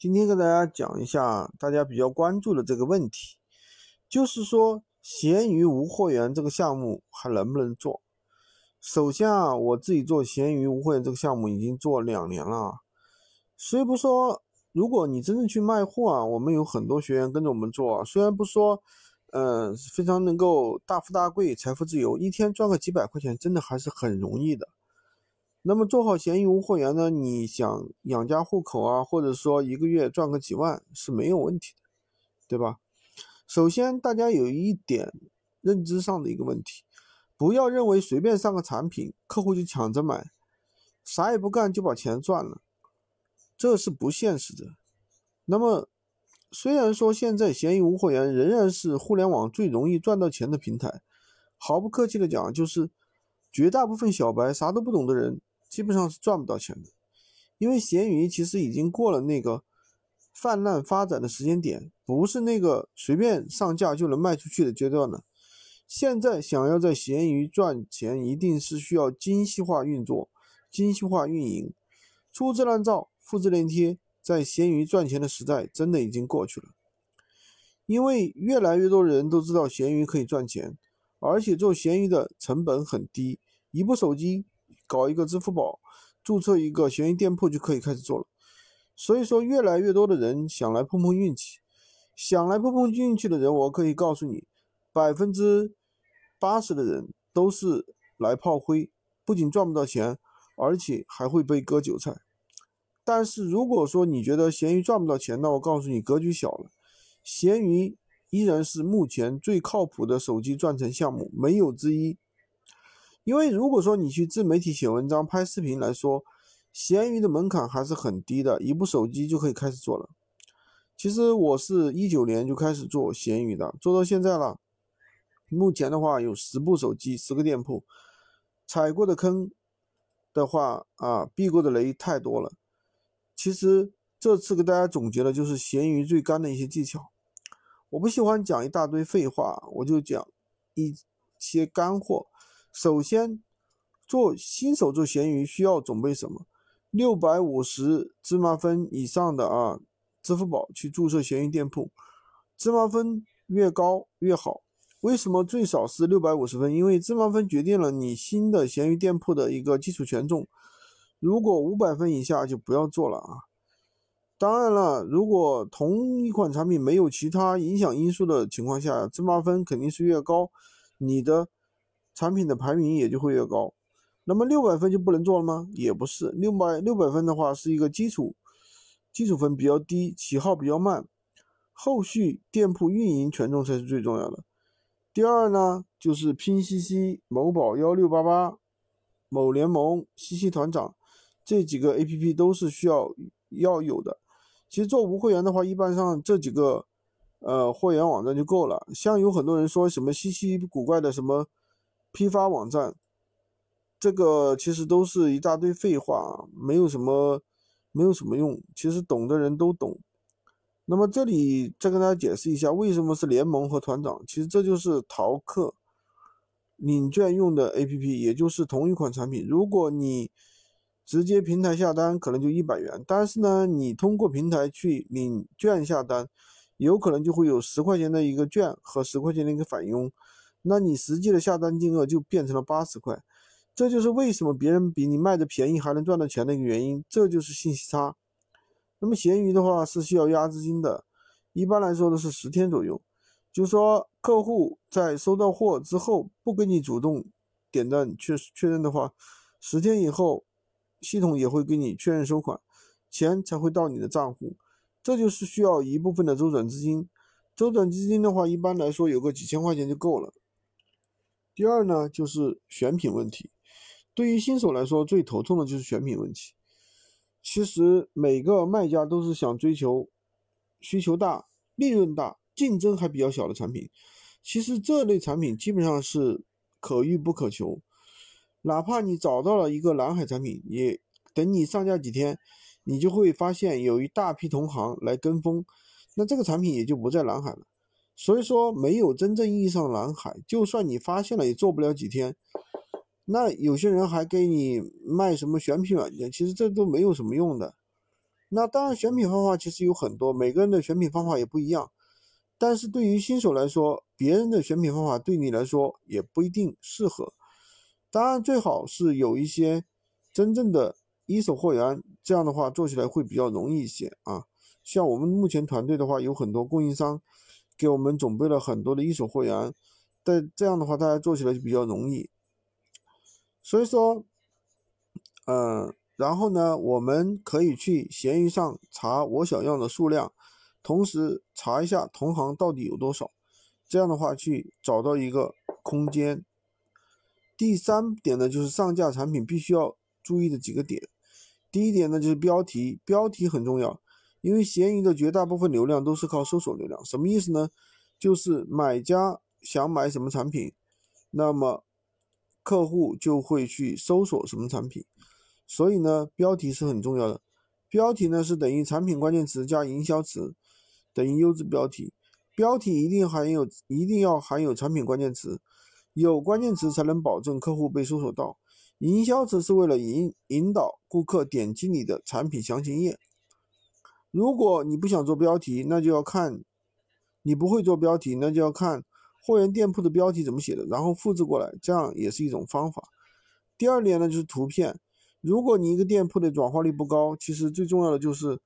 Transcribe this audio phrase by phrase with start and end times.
[0.00, 3.36] 今天跟大家讲一下大家比较关注的这个问题，
[4.08, 8.00] 就是说闲鱼无货源这个项目还能不能做？
[8.80, 12.76] 首先啊，我自己做闲鱼无货源这个项目已经做两年了，
[13.58, 14.42] 虽不说，
[14.72, 18.82] 如果你真正去卖货啊，我们有很多学员跟着我们做，虽然不说，
[19.32, 24.66] 嗯，非常能够大富大贵、财富自由，一天赚个几百块钱，真的还是很容易的。
[25.62, 27.10] 那么做好闲鱼无货源呢？
[27.10, 31.82] 你想养家糊口啊，或者说一个月赚个几万是没有问题的，
[32.48, 32.78] 对吧？
[33.46, 35.12] 首先，大家有一点
[35.60, 36.82] 认知上的一个问题，
[37.36, 40.30] 不要认为随便上个产品，客户就抢着买，
[41.04, 42.62] 啥也不干就把钱赚了，
[43.58, 44.76] 这是不现实的。
[45.44, 45.90] 那么，
[46.50, 51.02] 虽然说现在闲鱼无货源仍然是互联网最容易赚到钱的平台，
[51.58, 52.90] 毫不客气的讲，就是
[53.52, 55.38] 绝大部分小白啥都不懂的人。
[55.70, 56.90] 基本上是赚不到钱的，
[57.58, 59.62] 因为闲鱼其实已经过了那个
[60.34, 65.22] 泛滥发展的时间点，不是那个随便上架就能卖出去的阶段了。
[65.86, 70.28] 现在想要在闲鱼赚钱，一定是需要精细化运作、
[70.70, 71.72] 精细化运营。
[72.32, 76.70] 粗制滥造、复制粘贴，在闲鱼赚钱的时代真的已经过去了。
[77.86, 80.76] 因为越来越多人都知道闲鱼可以赚钱，
[81.18, 83.38] 而且做闲鱼的成本很低，
[83.70, 84.46] 一部手机。
[84.90, 85.78] 搞一个支付宝，
[86.24, 88.26] 注册一个闲鱼店铺就可以开始做了。
[88.96, 91.60] 所以说，越来越多的人想来碰碰运气，
[92.16, 94.48] 想来碰碰运气的人，我可以告诉你，
[94.92, 95.76] 百分之
[96.40, 98.90] 八十的人都是来炮灰，
[99.24, 100.18] 不仅赚不到钱，
[100.56, 102.16] 而且还会被割韭菜。
[103.04, 106.72] 但是如果说你觉得闲鱼赚不到钱，那我告诉你，格局小了，
[107.22, 107.96] 闲鱼
[108.30, 112.18] 依然是目前最靠谱的手机赚钱项目，没有之一。
[113.24, 116.24] 因为如果说你去自媒体写文章、拍视频来说，
[116.72, 120.08] 闲鱼的门槛还是很低的，一部手机就可以开始做了。
[120.96, 124.58] 其实我是一九年就开始做闲鱼的，做到现在了。
[125.48, 127.84] 目前的话有十部手机、十个店铺，
[128.66, 129.50] 踩过的坑
[130.32, 132.52] 的话啊，避过的雷太多了。
[133.34, 137.10] 其实这次给大家总结的就是闲鱼最干的一些技巧。
[137.88, 140.26] 我不喜欢讲一大堆废话，我就讲
[140.74, 140.94] 一
[141.38, 142.28] 些干货。
[142.72, 143.42] 首先，
[144.06, 146.46] 做新手做闲鱼需要准备什么？
[146.90, 149.78] 六百五十芝麻分以上的啊，
[150.22, 151.90] 支付宝去注册闲鱼店铺，
[152.56, 154.62] 芝麻分越高越好。
[155.00, 156.74] 为什么最少是六百五十分？
[156.74, 160.48] 因为芝麻分决定了你新的闲鱼店铺的一个基础权重。
[161.18, 163.44] 如果五百分以下就不要做了啊。
[164.38, 170.50] 当然了，如果同一款产品没有其他影响因素的情况下，芝麻分肯定是越高，
[170.98, 171.48] 你的。
[172.20, 173.72] 产品的排名也就会越高，
[174.24, 175.66] 那么六百分就不能做了吗？
[175.72, 178.34] 也不是，六百六百分的话是一个基础，
[179.10, 181.06] 基础分比较低，起号比较慢，
[181.72, 184.44] 后续店铺运营权重才是最重要的。
[185.14, 188.58] 第二呢，就是拼夕夕、某宝幺六八八、
[189.30, 190.94] 某联盟、西西团长
[191.42, 193.14] 这几个 A P P 都是需要
[193.48, 194.18] 要有的。
[194.68, 196.84] 其实做无会员的话，一般上这几个
[197.38, 198.86] 呃会员网站就够了。
[198.92, 201.48] 像有很多人说什么稀奇古怪的什么。
[202.12, 202.94] 批发网站，
[203.98, 207.42] 这个其实都是一大堆废话，没有什么，
[207.92, 208.60] 没有什么用。
[208.74, 209.98] 其实懂的人都懂。
[210.86, 214.22] 那么这里再跟大家解释一下，为什么是联盟和团长？
[214.26, 215.74] 其实这就是淘客
[216.76, 219.46] 领券用的 APP，也就是同一款产品。
[219.46, 220.30] 如果你
[221.04, 226.26] 直接平台下单，可能就一百元，但是呢，你通过平台去领券下单，
[226.76, 230.10] 有可能就会有十块钱的一个券和十块钱的一个返佣。
[230.62, 233.22] 那你实际的下单金额就变成了八十块，
[233.74, 238.16] 这就是为什么别人比你卖的便宜还能赚到钱的一个原因，这就是信息差。
[238.98, 241.04] 那么闲鱼的话是需要压资金的，
[241.52, 243.00] 一般来说都是十天左右。
[243.52, 247.24] 就是说客户在收到货之后不给你主动
[247.72, 249.12] 点赞确确认的话，
[249.60, 250.44] 十天以后
[251.00, 252.60] 系统也会给你确认收款，
[253.10, 254.56] 钱才会到你的账户。
[255.02, 257.08] 这就是需要一部分的周转资金，
[257.56, 260.32] 周转资金的话一般来说有个几千块钱就够了。
[261.60, 263.50] 第二呢，就是选品问题。
[264.14, 266.54] 对于新手来说，最头痛的就是选品问题。
[267.42, 270.08] 其实每个卖家都是想追求
[270.80, 273.90] 需求大、利润大、竞争还比较小的产品。
[274.42, 276.42] 其实这类产品基本上是
[276.80, 277.82] 可遇不可求。
[278.62, 280.98] 哪怕你找到了一个蓝海产品，也
[281.34, 282.38] 等你上架几天，
[282.84, 285.62] 你就会发现有一大批同行来跟风，
[286.14, 287.66] 那这个产品也就不在蓝海了。
[288.22, 292.36] 所以说，没有真正意义上的蓝海，就算你发现了，也做不了几天。
[293.24, 297.76] 那有些人还给你卖什么选品软件，其实这都没有什么用的。
[298.50, 301.90] 那当然，选品方法其实有很多，每个人的选品方法也不一样。
[302.58, 307.32] 但是对于新手来说，别人的选品方法对你来说也不一定适合。
[308.10, 309.82] 当然，最好是有一些
[310.30, 314.44] 真正的一手货源，这样的话做起来会比较容易一些啊。
[314.84, 317.22] 像我们目前团队的话，有很多供应商
[317.80, 319.72] 给我们准备了很多的一手货源，
[320.22, 322.28] 但这样的话大家做起来就比较容易。
[323.62, 324.22] 所以说，
[325.46, 330.30] 嗯，然后呢，我们可以去闲鱼上查我想要的数量。
[330.82, 333.30] 同时查一下同行到底有多少，
[333.88, 336.44] 这样的话去找到一个空间。
[337.56, 341.02] 第三点呢，就是上架产品必须要注意的几个点。
[341.70, 344.02] 第一点呢，就是标题，标题很重要，
[344.40, 347.04] 因为闲鱼的绝大部分流量都是靠搜索流量。
[347.04, 347.68] 什么意思呢？
[348.18, 350.72] 就是买家想买什么产品，
[351.30, 351.84] 那么
[352.62, 355.04] 客户就会去搜索什么产品，
[355.66, 357.40] 所以呢，标题是很重要的。
[357.88, 360.54] 标题呢是等于产品关键词加营销词。
[361.12, 362.12] 等于优质标题，
[362.54, 365.60] 标题一定含有，一定要含有产品关键词，
[366.12, 368.58] 有关键词才能保证客户被搜索到。
[368.98, 373.18] 营销词是为了引引导顾客点击你的产品详情页。
[374.30, 376.62] 如果你不想做标题，那就要看，
[377.42, 379.04] 你不会做标题，那就要看
[379.42, 383.08] 货源店铺的标题怎么写的，然后复制过来，这样也是一种方法。
[383.76, 384.98] 第二点呢，就是图片。
[385.40, 388.60] 如果你一个店铺的转化率不高，其实最重要的就是。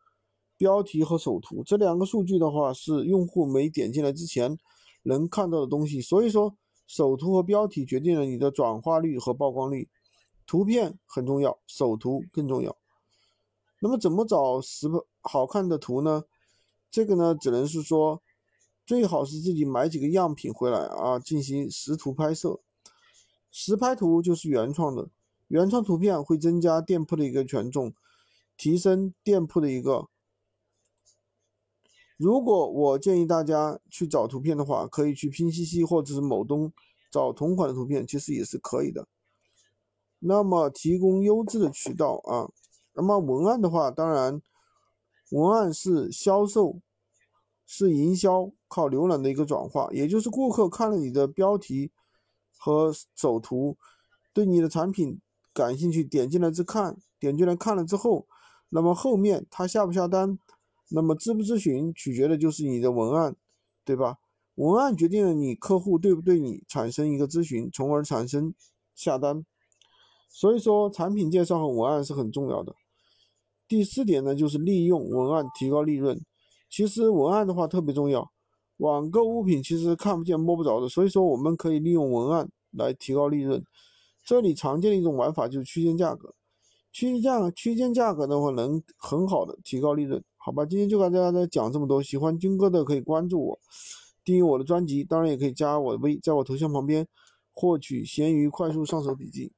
[0.57, 4.57] 标题和首图这两个数据的话，是用户没点进来之前
[5.03, 6.01] 能看到的东西。
[6.01, 6.55] 所以说，
[6.87, 9.89] 首图和标题决定了你的转化率和曝光率。
[10.47, 12.75] 图片很重要，首图更重要。
[13.81, 14.89] 那么怎么找实
[15.25, 16.25] 好看的图呢？
[16.91, 18.23] 这个呢，只能是说，
[18.87, 22.61] 最好是自己买几个样品回来啊，进行实图拍摄。
[23.51, 25.09] 实拍图就是原创的，
[25.49, 27.95] 原创图片会增加店铺的一个权重，
[28.57, 30.09] 提升店铺的一个。
[32.17, 36.73] 如果我建议大家去找图片的话，可以去拼夕夕或者是某东
[37.11, 39.09] 找同款的图片，其实也是可以的。
[40.21, 42.51] 那么提供优质的渠道啊，
[42.93, 44.41] 那么文案的话，当然
[45.31, 46.81] 文案是销售，
[47.67, 51.91] 是营销，靠浏览的一个转化，也就是顾客看了你的标题
[52.59, 53.77] 和首图，
[54.33, 55.21] 对你的产品
[55.53, 58.27] 感兴趣，点进来之看，点进来看了之后，
[58.69, 60.39] 那么后面他下不下单？
[60.91, 63.35] 那么咨不咨询取决的就是你的文案，
[63.85, 64.19] 对吧？
[64.57, 68.55] 文案决定了你客户对不对你产生一个咨询，从而产生
[68.95, 69.45] 下单。
[70.29, 72.77] 所以说，产品介绍和文案是很重要的。
[73.67, 76.21] 第四点呢，就是利用文案提高利润。
[76.71, 78.31] 其实文案的话特别重要，
[78.79, 83.65] 网购物品其实看不见摸不着的，所以说我们可以利用文案来提高利润。
[84.25, 86.35] 这里常见的一种玩法就是区间价格，
[86.93, 90.23] 区间价区间价格的话能很好的提高利润。
[90.37, 92.03] 好吧，今天就跟大家讲这么多。
[92.03, 93.59] 喜欢军哥的可以关注我，
[94.25, 97.07] 订阅我的专辑，当然也可以加我的微，在我头像旁边
[97.53, 99.53] 获取闲鱼快速上手笔记。